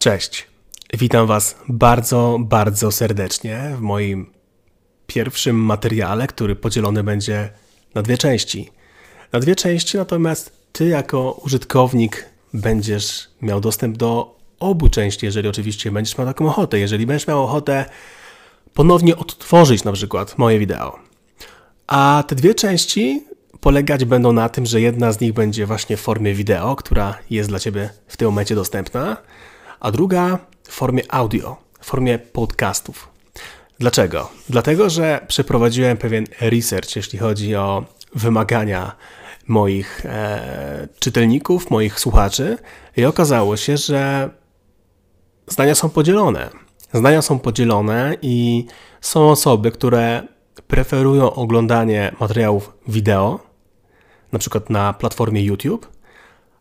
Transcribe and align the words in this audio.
Cześć. 0.00 0.46
Witam 0.98 1.26
Was 1.26 1.56
bardzo, 1.68 2.38
bardzo 2.40 2.92
serdecznie 2.92 3.72
w 3.76 3.80
moim 3.80 4.32
pierwszym 5.06 5.56
materiale, 5.56 6.26
który 6.26 6.56
podzielony 6.56 7.02
będzie 7.02 7.50
na 7.94 8.02
dwie 8.02 8.18
części. 8.18 8.70
Na 9.32 9.40
dwie 9.40 9.56
części, 9.56 9.96
natomiast 9.96 10.52
Ty, 10.72 10.88
jako 10.88 11.32
użytkownik, 11.44 12.26
będziesz 12.54 13.28
miał 13.42 13.60
dostęp 13.60 13.96
do 13.96 14.38
obu 14.60 14.88
części, 14.88 15.26
jeżeli 15.26 15.48
oczywiście 15.48 15.90
będziesz 15.90 16.18
miał 16.18 16.26
taką 16.26 16.48
ochotę. 16.48 16.78
Jeżeli 16.78 17.06
będziesz 17.06 17.28
miał 17.28 17.44
ochotę 17.44 17.84
ponownie 18.74 19.16
odtworzyć 19.16 19.84
na 19.84 19.92
przykład 19.92 20.38
moje 20.38 20.58
wideo. 20.58 20.98
A 21.86 22.24
te 22.26 22.34
dwie 22.34 22.54
części 22.54 23.24
polegać 23.60 24.04
będą 24.04 24.32
na 24.32 24.48
tym, 24.48 24.66
że 24.66 24.80
jedna 24.80 25.12
z 25.12 25.20
nich 25.20 25.32
będzie 25.32 25.66
właśnie 25.66 25.96
w 25.96 26.00
formie 26.00 26.34
wideo, 26.34 26.76
która 26.76 27.18
jest 27.30 27.48
dla 27.48 27.58
Ciebie 27.58 27.90
w 28.06 28.16
tym 28.16 28.28
momencie 28.28 28.54
dostępna, 28.54 29.16
a 29.80 29.90
druga 29.90 30.38
w 30.62 30.72
formie 30.72 31.02
audio, 31.08 31.56
w 31.80 31.86
formie 31.86 32.18
podcastów. 32.18 33.08
Dlaczego? 33.78 34.30
Dlatego, 34.48 34.90
że 34.90 35.24
przeprowadziłem 35.28 35.96
pewien 35.96 36.26
research, 36.40 36.96
jeśli 36.96 37.18
chodzi 37.18 37.56
o 37.56 37.84
wymagania 38.14 38.96
moich 39.48 40.06
e, 40.06 40.88
czytelników, 40.98 41.70
moich 41.70 42.00
słuchaczy, 42.00 42.58
i 42.96 43.04
okazało 43.04 43.56
się, 43.56 43.76
że 43.76 44.30
zdania 45.46 45.74
są 45.74 45.88
podzielone. 45.88 46.50
Zdania 46.92 47.22
są 47.22 47.38
podzielone 47.38 48.16
i 48.22 48.66
są 49.00 49.30
osoby, 49.30 49.70
które 49.70 50.22
preferują 50.66 51.32
oglądanie 51.32 52.14
materiałów 52.20 52.72
wideo, 52.88 53.40
na 54.32 54.38
przykład 54.38 54.70
na 54.70 54.92
platformie 54.92 55.42
YouTube, 55.42 55.88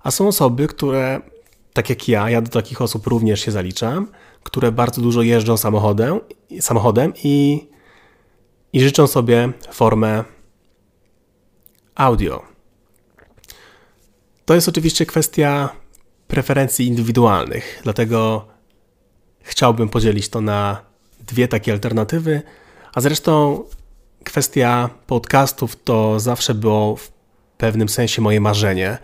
a 0.04 0.12
są 0.12 0.28
osoby, 0.28 0.68
które, 0.68 1.22
tak 1.74 1.90
jak 1.90 2.08
ja, 2.08 2.30
ja 2.30 2.42
do 2.42 2.50
takich 2.50 2.82
osób 2.82 3.08
również 3.08 3.42
się 3.42 3.52
zaliczam, 3.52 4.08
które 4.44 4.72
bardzo 4.72 5.02
dużo 5.02 5.22
jeżdżą 5.22 5.58
samochodem, 5.58 6.20
samochodem 6.60 7.14
i, 7.24 7.68
i 8.74 8.82
życzą 8.82 9.08
sobie 9.08 9.50
formę 9.72 10.24
audio. 11.96 12.44
To 14.46 14.56
jest 14.56 14.70
oczywiście 14.70 15.06
kwestia 15.06 15.70
preferencji 16.28 16.88
indywidualnych, 16.88 17.80
dlatego 17.84 18.48
chciałbym 19.42 19.90
podzielić 19.90 20.30
to 20.30 20.42
na 20.42 20.82
dwie 21.20 21.48
takie 21.48 21.72
alternatywy, 21.72 22.42
a 22.94 23.02
zresztą 23.02 23.64
kwestia 24.24 24.90
podcastów 25.08 25.84
to 25.84 26.20
zawsze 26.20 26.54
było 26.54 26.96
w 26.96 27.12
pewnym 27.58 27.90
sensie 27.90 28.22
moje 28.22 28.42
marzenie. 28.42 28.98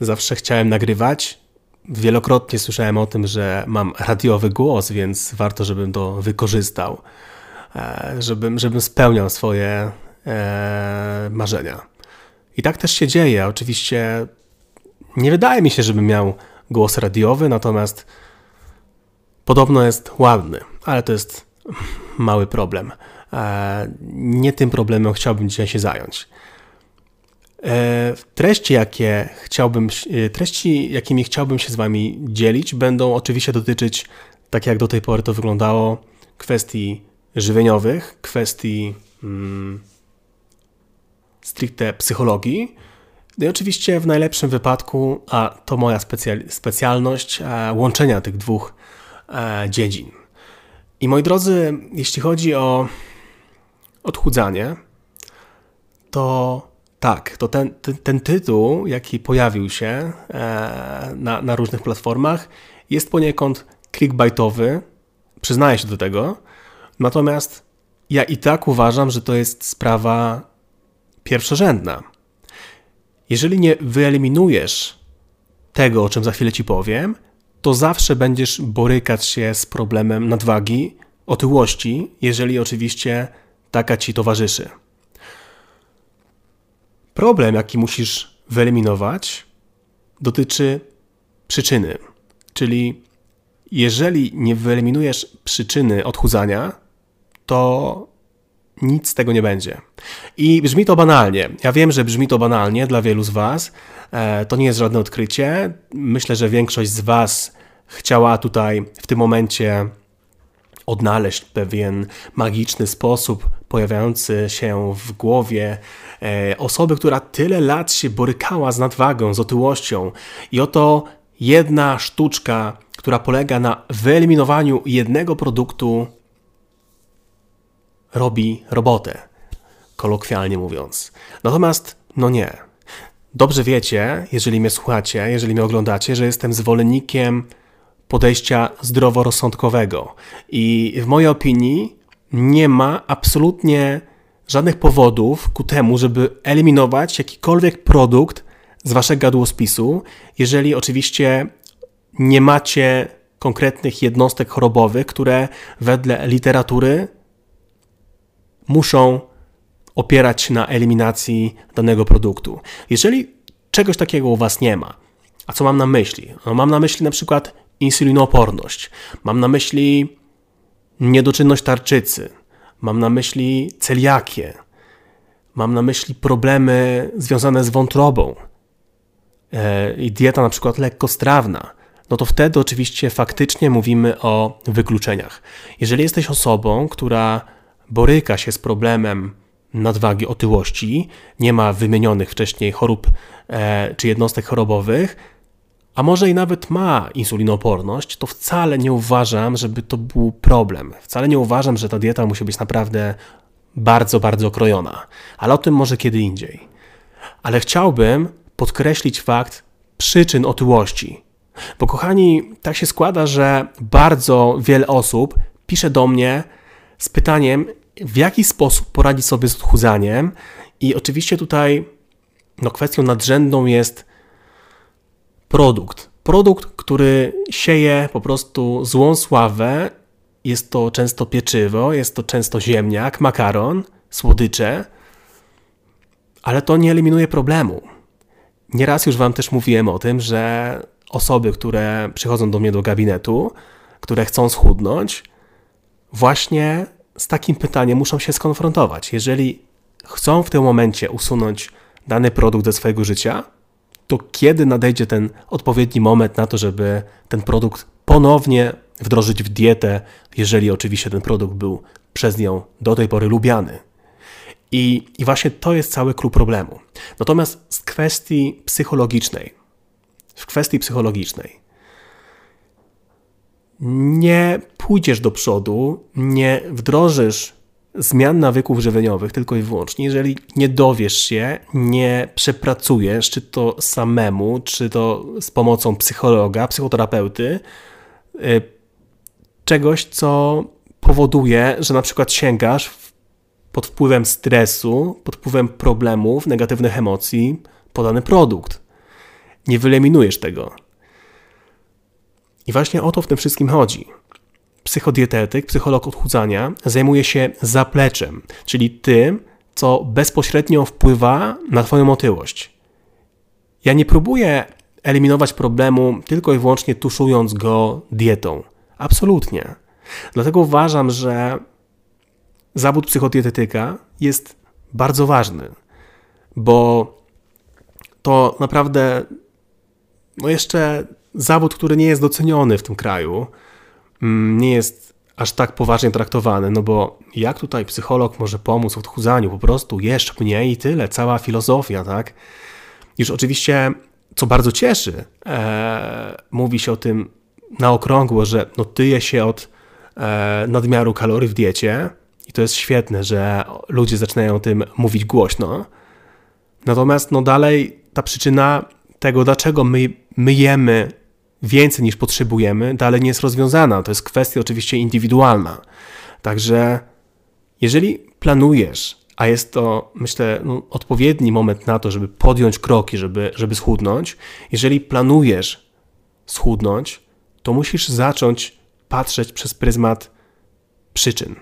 Zawsze 0.00 0.34
chciałem 0.34 0.68
nagrywać. 0.68 1.39
Wielokrotnie 1.88 2.58
słyszałem 2.58 2.98
o 2.98 3.06
tym, 3.06 3.26
że 3.26 3.64
mam 3.66 3.92
radiowy 3.98 4.50
głos, 4.50 4.90
więc 4.92 5.34
warto, 5.34 5.64
żebym 5.64 5.92
to 5.92 6.12
wykorzystał, 6.12 7.02
e, 7.76 8.14
żebym, 8.18 8.58
żebym 8.58 8.80
spełniał 8.80 9.30
swoje 9.30 9.90
e, 10.26 11.28
marzenia. 11.32 11.80
I 12.56 12.62
tak 12.62 12.76
też 12.76 12.92
się 12.92 13.06
dzieje. 13.06 13.46
Oczywiście 13.46 14.26
nie 15.16 15.30
wydaje 15.30 15.62
mi 15.62 15.70
się, 15.70 15.82
żebym 15.82 16.06
miał 16.06 16.34
głos 16.70 16.98
radiowy, 16.98 17.48
natomiast 17.48 18.06
podobno 19.44 19.82
jest 19.82 20.10
ładny, 20.18 20.60
ale 20.84 21.02
to 21.02 21.12
jest 21.12 21.46
mały 22.18 22.46
problem. 22.46 22.92
E, 23.32 23.90
nie 24.12 24.52
tym 24.52 24.70
problemem 24.70 25.12
chciałbym 25.12 25.48
dzisiaj 25.48 25.66
się 25.66 25.78
zająć. 25.78 26.28
E, 27.64 28.14
treści, 28.34 28.74
jakie 28.74 29.28
chciałbym, 29.42 29.88
e, 30.10 30.30
treści, 30.30 30.92
jakimi 30.92 31.24
chciałbym 31.24 31.58
się 31.58 31.72
z 31.72 31.76
Wami 31.76 32.18
dzielić, 32.20 32.74
będą 32.74 33.14
oczywiście 33.14 33.52
dotyczyć, 33.52 34.06
tak 34.50 34.66
jak 34.66 34.78
do 34.78 34.88
tej 34.88 35.00
pory 35.00 35.22
to 35.22 35.34
wyglądało, 35.34 35.98
kwestii 36.38 37.02
żywieniowych, 37.36 38.18
kwestii 38.20 38.94
hmm, 39.20 39.80
stricte 41.42 41.92
psychologii. 41.92 42.74
No 43.38 43.46
i 43.46 43.48
oczywiście 43.48 44.00
w 44.00 44.06
najlepszym 44.06 44.50
wypadku, 44.50 45.20
a 45.30 45.58
to 45.64 45.76
moja 45.76 45.98
specjal, 45.98 46.42
specjalność, 46.48 47.42
łączenia 47.74 48.20
tych 48.20 48.36
dwóch 48.36 48.74
dziedzin. 49.68 50.10
I 51.00 51.08
moi 51.08 51.22
drodzy, 51.22 51.78
jeśli 51.92 52.22
chodzi 52.22 52.54
o 52.54 52.88
odchudzanie, 54.02 54.76
to 56.10 56.69
tak, 57.00 57.36
to 57.36 57.48
ten, 57.48 57.74
ten, 57.82 57.96
ten, 57.96 58.20
tytuł, 58.20 58.86
jaki 58.86 59.18
pojawił 59.18 59.70
się 59.70 59.86
e, 60.30 61.12
na, 61.16 61.42
na 61.42 61.56
różnych 61.56 61.82
platformach, 61.82 62.48
jest 62.90 63.10
poniekąd 63.10 63.66
clickbaitowy, 63.96 64.80
przyznaję 65.40 65.78
się 65.78 65.88
do 65.88 65.96
tego, 65.96 66.36
natomiast 66.98 67.62
ja 68.10 68.22
i 68.22 68.36
tak 68.36 68.68
uważam, 68.68 69.10
że 69.10 69.22
to 69.22 69.34
jest 69.34 69.64
sprawa 69.64 70.42
pierwszorzędna. 71.24 72.02
Jeżeli 73.30 73.60
nie 73.60 73.76
wyeliminujesz 73.80 74.98
tego, 75.72 76.04
o 76.04 76.08
czym 76.08 76.24
za 76.24 76.32
chwilę 76.32 76.52
ci 76.52 76.64
powiem, 76.64 77.16
to 77.62 77.74
zawsze 77.74 78.16
będziesz 78.16 78.60
borykać 78.60 79.24
się 79.24 79.54
z 79.54 79.66
problemem 79.66 80.28
nadwagi, 80.28 80.96
otyłości, 81.26 82.10
jeżeli 82.22 82.58
oczywiście 82.58 83.28
taka 83.70 83.96
ci 83.96 84.14
towarzyszy. 84.14 84.79
Problem, 87.20 87.54
jaki 87.54 87.78
musisz 87.78 88.38
wyeliminować, 88.50 89.46
dotyczy 90.20 90.80
przyczyny. 91.48 91.98
Czyli 92.52 93.02
jeżeli 93.72 94.32
nie 94.34 94.54
wyeliminujesz 94.54 95.36
przyczyny 95.44 96.04
odchudzania, 96.04 96.72
to 97.46 98.08
nic 98.82 99.08
z 99.08 99.14
tego 99.14 99.32
nie 99.32 99.42
będzie. 99.42 99.80
I 100.36 100.62
brzmi 100.62 100.84
to 100.84 100.96
banalnie. 100.96 101.50
Ja 101.64 101.72
wiem, 101.72 101.92
że 101.92 102.04
brzmi 102.04 102.28
to 102.28 102.38
banalnie 102.38 102.86
dla 102.86 103.02
wielu 103.02 103.22
z 103.22 103.30
Was. 103.30 103.72
E, 104.10 104.46
to 104.46 104.56
nie 104.56 104.64
jest 104.64 104.78
żadne 104.78 104.98
odkrycie. 104.98 105.72
Myślę, 105.94 106.36
że 106.36 106.48
większość 106.48 106.90
z 106.90 107.00
Was 107.00 107.52
chciała 107.86 108.38
tutaj 108.38 108.84
w 109.02 109.06
tym 109.06 109.18
momencie 109.18 109.88
odnaleźć 110.86 111.40
pewien 111.40 112.06
magiczny 112.34 112.86
sposób 112.86 113.59
pojawiający 113.70 114.44
się 114.48 114.94
w 114.94 115.12
głowie 115.12 115.78
e, 116.22 116.58
osoby, 116.58 116.96
która 116.96 117.20
tyle 117.20 117.60
lat 117.60 117.92
się 117.92 118.10
borykała 118.10 118.72
z 118.72 118.78
nadwagą, 118.78 119.34
z 119.34 119.40
otyłością 119.40 120.12
i 120.52 120.60
oto 120.60 121.04
jedna 121.40 121.98
sztuczka, 121.98 122.76
która 122.98 123.18
polega 123.18 123.60
na 123.60 123.82
wyeliminowaniu 123.90 124.82
jednego 124.86 125.36
produktu, 125.36 126.06
robi 128.14 128.64
robotę, 128.70 129.18
kolokwialnie 129.96 130.58
mówiąc. 130.58 131.12
Natomiast, 131.44 131.96
no 132.16 132.30
nie. 132.30 132.56
Dobrze 133.34 133.64
wiecie, 133.64 134.26
jeżeli 134.32 134.60
mnie 134.60 134.70
słuchacie, 134.70 135.30
jeżeli 135.30 135.52
mnie 135.52 135.64
oglądacie, 135.64 136.16
że 136.16 136.26
jestem 136.26 136.52
zwolennikiem 136.52 137.46
podejścia 138.08 138.70
zdroworozsądkowego. 138.80 140.14
I 140.48 140.94
w 141.02 141.06
mojej 141.06 141.28
opinii 141.28 141.99
nie 142.32 142.68
ma 142.68 143.02
absolutnie 143.06 144.00
żadnych 144.48 144.76
powodów 144.76 145.50
ku 145.50 145.64
temu, 145.64 145.98
żeby 145.98 146.36
eliminować 146.42 147.18
jakikolwiek 147.18 147.84
produkt 147.84 148.44
z 148.84 148.92
waszego 148.92 149.26
jadłospisu, 149.26 150.02
jeżeli 150.38 150.74
oczywiście 150.74 151.46
nie 152.18 152.40
macie 152.40 153.08
konkretnych 153.38 154.02
jednostek 154.02 154.48
chorobowych, 154.48 155.06
które 155.06 155.48
wedle 155.80 156.28
literatury 156.28 157.08
muszą 158.68 159.20
opierać 159.94 160.42
się 160.42 160.54
na 160.54 160.66
eliminacji 160.66 161.54
danego 161.74 162.04
produktu. 162.04 162.60
Jeżeli 162.90 163.30
czegoś 163.70 163.96
takiego 163.96 164.28
u 164.28 164.36
was 164.36 164.60
nie 164.60 164.76
ma, 164.76 164.94
a 165.46 165.52
co 165.52 165.64
mam 165.64 165.76
na 165.76 165.86
myśli? 165.86 166.34
No, 166.46 166.54
mam 166.54 166.70
na 166.70 166.80
myśli 166.80 167.04
na 167.04 167.10
przykład 167.10 167.54
insulinooporność, 167.80 168.90
mam 169.24 169.40
na 169.40 169.48
myśli 169.48 170.16
niedoczynność 171.00 171.62
tarczycy, 171.62 172.28
mam 172.80 172.98
na 172.98 173.10
myśli 173.10 173.72
celiakię, 173.80 174.54
mam 175.54 175.74
na 175.74 175.82
myśli 175.82 176.14
problemy 176.14 177.10
związane 177.16 177.64
z 177.64 177.70
wątrobą. 177.70 178.34
E, 179.52 179.92
i 179.94 180.12
dieta 180.12 180.42
na 180.42 180.48
przykład 180.48 180.78
lekkostrawna, 180.78 181.70
no 182.10 182.16
to 182.16 182.24
wtedy 182.24 182.60
oczywiście 182.60 183.10
faktycznie 183.10 183.70
mówimy 183.70 184.20
o 184.20 184.60
wykluczeniach. 184.64 185.42
Jeżeli 185.80 186.02
jesteś 186.02 186.30
osobą, 186.30 186.88
która 186.88 187.40
boryka 187.90 188.36
się 188.36 188.52
z 188.52 188.58
problemem 188.58 189.34
nadwagi, 189.74 190.26
otyłości, 190.26 191.08
nie 191.40 191.52
ma 191.52 191.72
wymienionych 191.72 192.30
wcześniej 192.30 192.72
chorób 192.72 193.06
e, 193.48 193.94
czy 193.94 194.08
jednostek 194.08 194.46
chorobowych, 194.46 195.16
a 196.00 196.02
może 196.02 196.30
i 196.30 196.34
nawet 196.34 196.70
ma 196.70 197.10
insulinooporność, 197.14 198.16
to 198.16 198.26
wcale 198.26 198.78
nie 198.78 198.92
uważam, 198.92 199.56
żeby 199.56 199.82
to 199.82 199.96
był 199.96 200.32
problem. 200.32 200.94
Wcale 201.00 201.28
nie 201.28 201.38
uważam, 201.38 201.76
że 201.76 201.88
ta 201.88 201.98
dieta 201.98 202.26
musi 202.26 202.44
być 202.44 202.58
naprawdę 202.58 203.14
bardzo, 203.76 204.20
bardzo 204.20 204.46
okrojona. 204.46 205.06
Ale 205.38 205.54
o 205.54 205.58
tym 205.58 205.74
może 205.74 205.96
kiedy 205.96 206.18
indziej. 206.18 206.68
Ale 207.42 207.60
chciałbym 207.60 208.28
podkreślić 208.56 209.20
fakt 209.20 209.64
przyczyn 209.96 210.46
otyłości. 210.46 211.24
Bo 211.78 211.86
kochani, 211.86 212.42
tak 212.62 212.76
się 212.76 212.86
składa, 212.86 213.26
że 213.26 213.66
bardzo 213.80 214.58
wiele 214.60 214.86
osób 214.86 215.34
pisze 215.66 215.90
do 215.90 216.06
mnie 216.06 216.44
z 216.98 217.08
pytaniem, 217.08 217.66
w 218.00 218.16
jaki 218.16 218.44
sposób 218.44 218.90
poradzić 218.92 219.26
sobie 219.26 219.48
z 219.48 219.54
odchudzaniem. 219.54 220.32
I 220.80 220.94
oczywiście 220.94 221.36
tutaj 221.36 221.84
no, 222.62 222.70
kwestią 222.70 223.02
nadrzędną 223.02 223.66
jest 223.66 224.09
produkt. 225.50 226.10
Produkt, 226.22 226.66
który 226.76 227.32
sieje 227.50 228.08
po 228.12 228.20
prostu 228.20 228.84
złą 228.84 229.16
sławę. 229.16 229.90
Jest 230.44 230.70
to 230.70 230.90
często 230.90 231.26
pieczywo, 231.26 231.92
jest 231.92 232.16
to 232.16 232.22
często 232.22 232.60
ziemniak, 232.60 233.20
makaron, 233.20 233.84
słodycze, 234.10 234.84
ale 236.42 236.62
to 236.62 236.76
nie 236.76 236.90
eliminuje 236.90 237.28
problemu. 237.28 237.82
Nieraz 238.74 239.06
już 239.06 239.16
Wam 239.16 239.32
też 239.32 239.52
mówiłem 239.52 239.88
o 239.88 239.98
tym, 239.98 240.20
że 240.20 240.82
osoby, 241.10 241.52
które 241.52 242.10
przychodzą 242.14 242.50
do 242.50 242.58
mnie 242.58 242.72
do 242.72 242.82
gabinetu, 242.82 243.52
które 244.00 244.24
chcą 244.24 244.48
schudnąć, 244.48 245.24
właśnie 246.12 246.86
z 247.18 247.28
takim 247.28 247.56
pytaniem 247.56 247.98
muszą 247.98 248.18
się 248.18 248.32
skonfrontować. 248.32 249.12
Jeżeli 249.12 249.62
chcą 250.04 250.42
w 250.42 250.50
tym 250.50 250.62
momencie 250.62 251.10
usunąć 251.10 251.70
dany 252.06 252.30
produkt 252.30 252.64
ze 252.64 252.72
swojego 252.72 253.04
życia, 253.04 253.44
to 254.10 254.18
kiedy 254.32 254.66
nadejdzie 254.66 255.06
ten 255.06 255.30
odpowiedni 255.48 256.00
moment 256.00 256.36
na 256.36 256.46
to, 256.46 256.58
żeby 256.58 257.02
ten 257.28 257.42
produkt 257.42 257.86
ponownie 258.04 258.72
wdrożyć 259.00 259.42
w 259.42 259.48
dietę, 259.48 260.00
jeżeli 260.36 260.70
oczywiście 260.70 261.10
ten 261.10 261.20
produkt 261.20 261.54
był 261.54 261.82
przez 262.12 262.38
nią 262.38 262.62
do 262.80 262.94
tej 262.94 263.08
pory 263.08 263.26
lubiany. 263.28 263.78
I, 264.72 265.06
I 265.18 265.24
właśnie 265.24 265.50
to 265.50 265.74
jest 265.74 265.92
cały 265.92 266.14
klucz 266.14 266.32
problemu. 266.32 266.80
Natomiast 267.18 267.60
z 267.68 267.78
kwestii 267.80 268.62
psychologicznej, 268.64 269.54
w 270.34 270.46
kwestii 270.46 270.78
psychologicznej, 270.78 271.60
nie 273.80 274.60
pójdziesz 274.76 275.20
do 275.20 275.30
przodu, 275.30 276.04
nie 276.16 276.60
wdrożysz 276.70 277.52
zmian 277.94 278.38
nawyków 278.38 278.78
żywieniowych 278.78 279.32
tylko 279.32 279.56
i 279.56 279.62
wyłącznie, 279.62 280.04
jeżeli 280.04 280.36
nie 280.56 280.68
dowiesz 280.68 281.16
się, 281.18 281.58
nie 281.74 282.28
przepracujesz, 282.34 283.30
czy 283.30 283.42
to 283.42 283.76
samemu, 283.80 284.60
czy 284.60 284.90
to 284.90 285.26
z 285.40 285.50
pomocą 285.50 285.96
psychologa, 285.96 286.68
psychoterapeuty, 286.68 287.60
y, 288.34 288.62
czegoś, 289.64 290.04
co 290.04 290.64
powoduje, 291.00 291.76
że 291.78 291.94
na 291.94 292.02
przykład 292.02 292.32
sięgasz 292.32 292.90
pod 293.72 293.86
wpływem 293.86 294.24
stresu, 294.24 295.20
pod 295.24 295.36
wpływem 295.36 295.68
problemów, 295.68 296.46
negatywnych 296.46 296.98
emocji 296.98 297.62
po 297.92 298.02
dany 298.02 298.22
produkt. 298.22 298.80
Nie 299.66 299.78
wyeliminujesz 299.78 300.40
tego. 300.40 300.72
I 302.66 302.72
właśnie 302.72 303.02
o 303.02 303.12
to 303.12 303.22
w 303.22 303.26
tym 303.26 303.36
wszystkim 303.36 303.68
chodzi. 303.68 304.19
Psychodietetyk, 304.90 305.66
psycholog 305.66 306.06
odchudzania 306.06 306.72
zajmuje 306.84 307.24
się 307.24 307.50
zapleczem, 307.62 308.42
czyli 308.64 308.90
tym, 308.90 309.40
co 309.74 310.04
bezpośrednio 310.04 310.84
wpływa 310.84 311.56
na 311.70 311.82
Twoją 311.82 312.12
otyłość. 312.12 312.72
Ja 313.84 313.92
nie 313.92 314.04
próbuję 314.04 314.64
eliminować 315.02 315.52
problemu 315.52 316.20
tylko 316.26 316.52
i 316.52 316.58
wyłącznie 316.58 316.94
tuszując 316.94 317.54
go 317.54 318.00
dietą. 318.12 318.62
Absolutnie. 318.98 319.74
Dlatego 320.32 320.60
uważam, 320.60 321.10
że 321.10 321.58
zawód 322.74 323.06
psychodietetyka 323.06 323.98
jest 324.20 324.56
bardzo 324.92 325.26
ważny, 325.26 325.68
bo 326.56 327.06
to 328.22 328.56
naprawdę 328.60 329.24
no 330.36 330.48
jeszcze 330.48 331.06
zawód, 331.34 331.74
który 331.74 331.96
nie 331.96 332.06
jest 332.06 332.20
doceniony 332.20 332.78
w 332.78 332.82
tym 332.82 332.96
kraju, 332.96 333.46
nie 334.22 334.72
jest 334.72 335.14
aż 335.36 335.52
tak 335.52 335.74
poważnie 335.74 336.10
traktowany, 336.10 336.70
no 336.70 336.82
bo 336.82 337.18
jak 337.34 337.58
tutaj 337.58 337.84
psycholog 337.84 338.38
może 338.38 338.58
pomóc 338.58 338.94
w 338.94 338.98
odchudzaniu? 338.98 339.50
Po 339.50 339.58
prostu 339.58 340.00
jesz 340.00 340.40
mniej 340.40 340.72
i 340.72 340.76
tyle, 340.76 341.08
cała 341.08 341.38
filozofia, 341.38 342.04
tak? 342.04 342.34
Już 343.18 343.30
oczywiście, 343.30 343.92
co 344.34 344.46
bardzo 344.46 344.72
cieszy, 344.72 345.24
e, 345.46 346.36
mówi 346.50 346.78
się 346.78 346.92
o 346.92 346.96
tym 346.96 347.30
na 347.78 347.92
okrągło, 347.92 348.44
że 348.44 348.70
no 348.76 348.84
tyje 348.84 349.20
się 349.20 349.44
od 349.44 349.68
e, 350.16 350.64
nadmiaru 350.68 351.14
kalorii 351.14 351.48
w 351.48 351.54
diecie 351.54 352.10
i 352.48 352.52
to 352.52 352.62
jest 352.62 352.74
świetne, 352.74 353.24
że 353.24 353.64
ludzie 353.88 354.16
zaczynają 354.16 354.54
o 354.54 354.60
tym 354.60 354.84
mówić 354.96 355.24
głośno. 355.24 355.86
Natomiast 356.86 357.32
no 357.32 357.42
dalej 357.42 358.00
ta 358.12 358.22
przyczyna 358.22 358.84
tego, 359.18 359.44
dlaczego 359.44 359.84
my, 359.84 360.08
my 360.36 360.52
jemy 360.52 361.19
więcej 361.62 362.04
niż 362.04 362.16
potrzebujemy, 362.16 362.94
dalej 362.94 363.20
nie 363.20 363.28
jest 363.28 363.40
rozwiązana. 363.40 364.02
To 364.02 364.10
jest 364.10 364.22
kwestia 364.22 364.60
oczywiście 364.60 364.96
indywidualna. 364.96 365.80
Także 366.42 367.00
jeżeli 367.80 368.18
planujesz, 368.18 369.20
a 369.36 369.46
jest 369.46 369.72
to, 369.72 370.12
myślę, 370.14 370.60
no, 370.64 370.82
odpowiedni 370.90 371.52
moment 371.52 371.86
na 371.86 371.98
to, 371.98 372.10
żeby 372.10 372.28
podjąć 372.28 372.78
kroki, 372.78 373.18
żeby, 373.18 373.50
żeby 373.54 373.74
schudnąć, 373.74 374.36
jeżeli 374.72 375.00
planujesz 375.00 375.90
schudnąć, 376.46 377.20
to 377.62 377.72
musisz 377.72 378.08
zacząć 378.08 378.78
patrzeć 379.08 379.52
przez 379.52 379.74
pryzmat 379.74 380.30
przyczyn. 381.12 381.54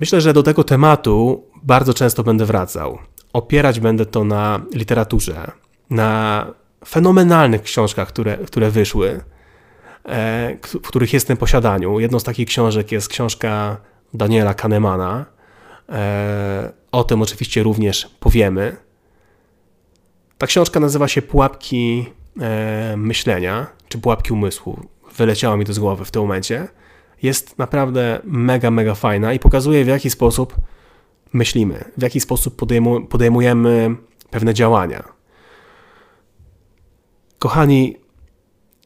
Myślę, 0.00 0.20
że 0.20 0.32
do 0.32 0.42
tego 0.42 0.64
tematu 0.64 1.44
bardzo 1.62 1.94
często 1.94 2.22
będę 2.22 2.46
wracał. 2.46 2.98
Opierać 3.32 3.80
będę 3.80 4.06
to 4.06 4.24
na 4.24 4.60
literaturze, 4.74 5.50
na 5.90 6.46
fenomenalnych 6.88 7.62
książkach, 7.62 8.08
które, 8.08 8.36
które 8.36 8.70
wyszły, 8.70 9.20
e, 10.04 10.56
w 10.62 10.88
których 10.88 11.12
jestem 11.12 11.36
posiadaniu. 11.36 12.00
Jedną 12.00 12.18
z 12.18 12.24
takich 12.24 12.48
książek 12.48 12.92
jest 12.92 13.08
książka 13.08 13.76
Daniela 14.14 14.54
Kahnemana. 14.54 15.24
E, 15.88 16.72
o 16.92 17.04
tym 17.04 17.22
oczywiście 17.22 17.62
również 17.62 18.10
powiemy. 18.20 18.76
Ta 20.38 20.46
książka 20.46 20.80
nazywa 20.80 21.08
się 21.08 21.22
Pułapki 21.22 22.06
e, 22.40 22.94
myślenia, 22.96 23.66
czy 23.88 23.98
Pułapki 23.98 24.32
umysłu. 24.32 24.80
Wyleciało 25.16 25.56
mi 25.56 25.64
to 25.64 25.72
z 25.72 25.78
głowy 25.78 26.04
w 26.04 26.10
tym 26.10 26.22
momencie. 26.22 26.68
Jest 27.22 27.58
naprawdę 27.58 28.20
mega, 28.24 28.70
mega 28.70 28.94
fajna 28.94 29.32
i 29.32 29.38
pokazuje 29.38 29.84
w 29.84 29.88
jaki 29.88 30.10
sposób 30.10 30.54
myślimy, 31.32 31.84
w 31.96 32.02
jaki 32.02 32.20
sposób 32.20 32.56
podejmujemy 33.08 33.96
pewne 34.30 34.54
działania. 34.54 35.02
Kochani, 37.42 37.96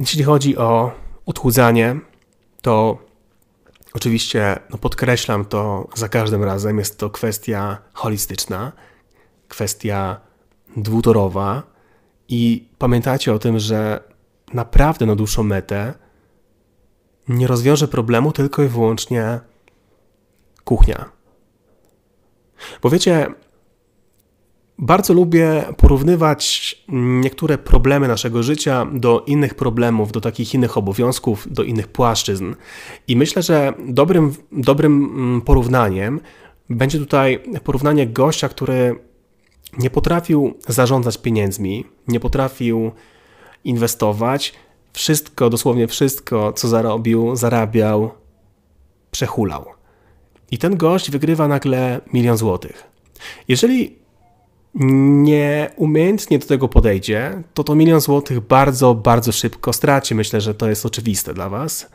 jeśli 0.01 0.23
chodzi 0.25 0.57
o 0.57 0.93
odchudzanie, 1.27 1.97
to 2.63 2.99
oczywiście 3.95 4.59
no 4.71 4.79
podkreślam 4.79 5.45
to 5.45 5.89
za 5.95 6.09
każdym 6.09 6.45
razem, 6.45 6.79
jest 6.79 6.99
to 6.99 7.11
kwestia 7.11 7.79
holistyczna, 7.93 8.73
kwestia 9.49 10.21
dwutorowa 10.77 11.63
i 12.29 12.69
pamiętajcie 12.79 13.33
o 13.33 13.39
tym, 13.39 13.59
że 13.59 14.01
naprawdę 14.53 15.07
na 15.07 15.17
dłuższą 15.17 15.43
metę 15.43 15.95
nie 17.29 17.47
rozwiąże 17.47 17.89
problemu 17.89 18.33
tylko 18.33 18.63
i 18.63 18.69
wyłącznie 18.69 19.41
kuchnia. 20.65 21.05
Bo 22.83 22.91
wiecie, 22.91 23.27
bardzo 24.79 25.15
lubię 25.15 25.65
porównywać 25.77 26.75
niektóre 26.89 27.59
problemy 27.59 28.09
naszego 28.09 28.43
życia 28.43 28.87
do 28.93 29.25
innych 29.27 29.55
problemów, 29.55 30.13
do 30.13 30.21
takich 30.21 30.55
innych 30.55 30.79
obowiązków, 30.79 31.47
do 31.51 31.63
innych 31.63 31.89
płaszczyzn. 31.89 32.55
I 33.09 33.17
myślę, 33.17 33.43
że 33.43 33.73
dobrym, 33.89 34.35
dobrym 34.53 35.05
mm, 35.05 35.41
porównaniem 35.41 36.21
będzie 36.71 36.99
tutaj 36.99 37.43
porównanie 37.65 38.07
gościa, 38.07 38.49
który 38.49 38.99
nie 39.79 39.91
potrafił 39.91 40.55
zarządzać 40.69 41.19
pieniędzmi, 41.19 41.85
nie 42.09 42.21
potrafił 42.21 42.93
inwestować. 43.65 44.55
Wszystko, 44.93 45.51
dosłownie 45.51 45.89
wszystko, 45.89 46.53
co 46.53 46.69
zarobił, 46.69 47.37
zarabiał, 47.37 48.11
przehulał. 49.11 49.65
I 50.51 50.59
ten 50.59 50.77
gość 50.77 51.11
wygrywa 51.11 51.49
nagle 51.49 52.01
milion 52.13 52.37
złotych. 52.37 52.85
Jeżeli 53.49 54.06
nieumiejętnie 54.77 56.39
do 56.39 56.47
tego 56.47 56.69
podejdzie, 56.69 57.43
to 57.55 57.65
to 57.65 57.75
milion 57.75 58.01
złotych 58.01 58.41
bardzo, 58.41 58.95
bardzo 58.95 59.33
szybko 59.33 59.73
straci. 59.73 60.15
Myślę, 60.15 60.41
że 60.41 60.55
to 60.55 60.69
jest 60.69 60.87
oczywiste 60.87 61.35
dla 61.35 61.49
Was. 61.49 61.91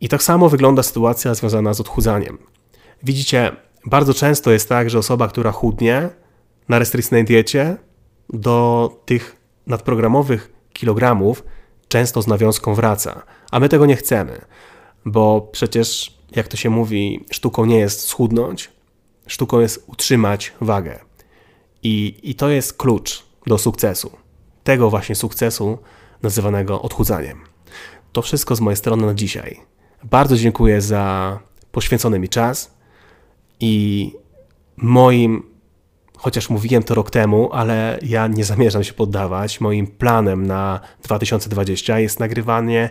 I 0.00 0.08
tak 0.08 0.22
samo 0.22 0.48
wygląda 0.48 0.82
sytuacja 0.82 1.34
związana 1.34 1.74
z 1.74 1.80
odchudzaniem. 1.80 2.38
Widzicie, 3.02 3.52
bardzo 3.86 4.14
często 4.14 4.50
jest 4.50 4.68
tak, 4.68 4.90
że 4.90 4.98
osoba, 4.98 5.28
która 5.28 5.52
chudnie 5.52 6.08
na 6.68 6.78
restrykcyjnej 6.78 7.24
diecie, 7.24 7.76
do 8.32 8.90
tych 9.04 9.36
nadprogramowych 9.66 10.52
kilogramów 10.72 11.44
często 11.88 12.22
z 12.22 12.26
nawiązką 12.26 12.74
wraca. 12.74 13.22
A 13.50 13.60
my 13.60 13.68
tego 13.68 13.86
nie 13.86 13.96
chcemy, 13.96 14.40
bo 15.04 15.48
przecież, 15.52 16.18
jak 16.36 16.48
to 16.48 16.56
się 16.56 16.70
mówi, 16.70 17.24
sztuką 17.30 17.64
nie 17.64 17.78
jest 17.78 18.00
schudnąć, 18.00 18.70
sztuką 19.26 19.60
jest 19.60 19.84
utrzymać 19.86 20.52
wagę. 20.60 21.09
I, 21.82 22.20
I 22.22 22.34
to 22.34 22.48
jest 22.48 22.76
klucz 22.76 23.22
do 23.46 23.58
sukcesu. 23.58 24.10
Tego 24.64 24.90
właśnie 24.90 25.14
sukcesu 25.14 25.78
nazywanego 26.22 26.82
odchudzaniem. 26.82 27.40
To 28.12 28.22
wszystko 28.22 28.56
z 28.56 28.60
mojej 28.60 28.76
strony 28.76 29.06
na 29.06 29.14
dzisiaj. 29.14 29.60
Bardzo 30.04 30.36
dziękuję 30.36 30.80
za 30.80 31.38
poświęcony 31.72 32.18
mi 32.18 32.28
czas 32.28 32.74
i 33.60 34.12
moim, 34.76 35.42
chociaż 36.16 36.50
mówiłem 36.50 36.82
to 36.82 36.94
rok 36.94 37.10
temu, 37.10 37.52
ale 37.52 37.98
ja 38.02 38.26
nie 38.26 38.44
zamierzam 38.44 38.84
się 38.84 38.92
poddawać. 38.92 39.60
Moim 39.60 39.86
planem 39.86 40.46
na 40.46 40.80
2020 41.02 41.98
jest 41.98 42.20
nagrywanie 42.20 42.90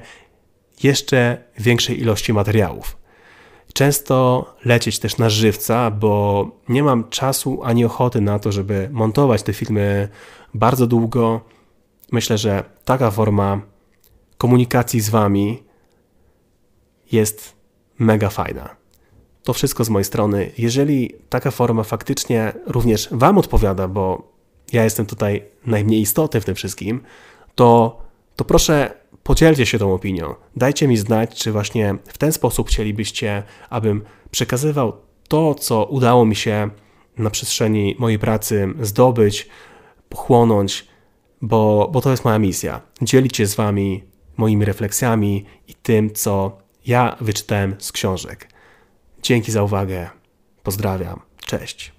jeszcze 0.84 1.44
większej 1.60 2.02
ilości 2.02 2.34
materiałów. 2.34 2.98
Często 3.80 4.46
lecieć 4.66 5.00
też 5.00 5.18
na 5.18 5.30
żywca, 5.30 5.92
bo 5.92 6.46
nie 6.70 6.84
mam 6.84 7.10
czasu 7.10 7.64
ani 7.64 7.86
ochoty 7.86 8.22
na 8.22 8.40
to, 8.40 8.52
żeby 8.52 8.90
montować 8.92 9.44
te 9.44 9.54
filmy 9.54 10.10
bardzo 10.54 10.88
długo. 10.88 11.42
Myślę, 12.12 12.38
że 12.38 12.64
taka 12.86 13.12
forma 13.12 13.62
komunikacji 14.38 15.02
z 15.02 15.10
Wami 15.10 15.64
jest 17.12 17.56
mega 18.00 18.30
fajna. 18.30 18.76
To 19.44 19.54
wszystko 19.54 19.84
z 19.84 19.90
mojej 19.90 20.06
strony. 20.06 20.52
Jeżeli 20.58 21.14
taka 21.30 21.52
forma 21.52 21.84
faktycznie 21.84 22.54
również 22.66 23.10
Wam 23.12 23.38
odpowiada, 23.38 23.88
bo 23.88 24.32
ja 24.74 24.84
jestem 24.84 25.06
tutaj 25.06 25.44
najmniej 25.66 26.02
istotny 26.02 26.42
w 26.42 26.46
tym 26.46 26.56
wszystkim, 26.56 27.02
to, 27.56 27.98
to 28.36 28.46
proszę 28.46 28.99
podzielcie 29.30 29.66
się 29.66 29.80
tą 29.80 29.94
opinią. 29.94 30.36
Dajcie 30.56 30.88
mi 30.88 30.98
znać, 30.98 31.36
czy 31.36 31.52
właśnie 31.52 31.96
w 32.08 32.18
ten 32.18 32.32
sposób 32.32 32.68
chcielibyście, 32.70 33.44
abym 33.70 34.04
przekazywał 34.32 34.94
to, 35.28 35.56
co 35.56 35.86
udało 35.86 36.26
mi 36.26 36.36
się 36.36 36.70
na 37.18 37.30
przestrzeni 37.30 37.96
mojej 38.00 38.20
pracy 38.20 38.68
zdobyć, 38.82 39.50
pochłonąć, 40.10 40.88
bo, 41.42 41.90
bo 41.92 42.02
to 42.02 42.12
jest 42.12 42.26
moja 42.26 42.40
misja. 42.40 42.82
Dzielić 43.02 43.38
się 43.38 43.46
z 43.46 43.56
Wami 43.56 44.04
moimi 44.38 44.66
refleksjami 44.66 45.46
i 45.68 45.74
tym, 45.74 46.14
co 46.14 46.58
ja 46.86 47.16
wyczytałem 47.22 47.76
z 47.80 47.92
książek. 47.92 48.48
Dzięki 49.22 49.52
za 49.52 49.64
uwagę. 49.64 50.10
Pozdrawiam. 50.64 51.20
Cześć. 51.46 51.99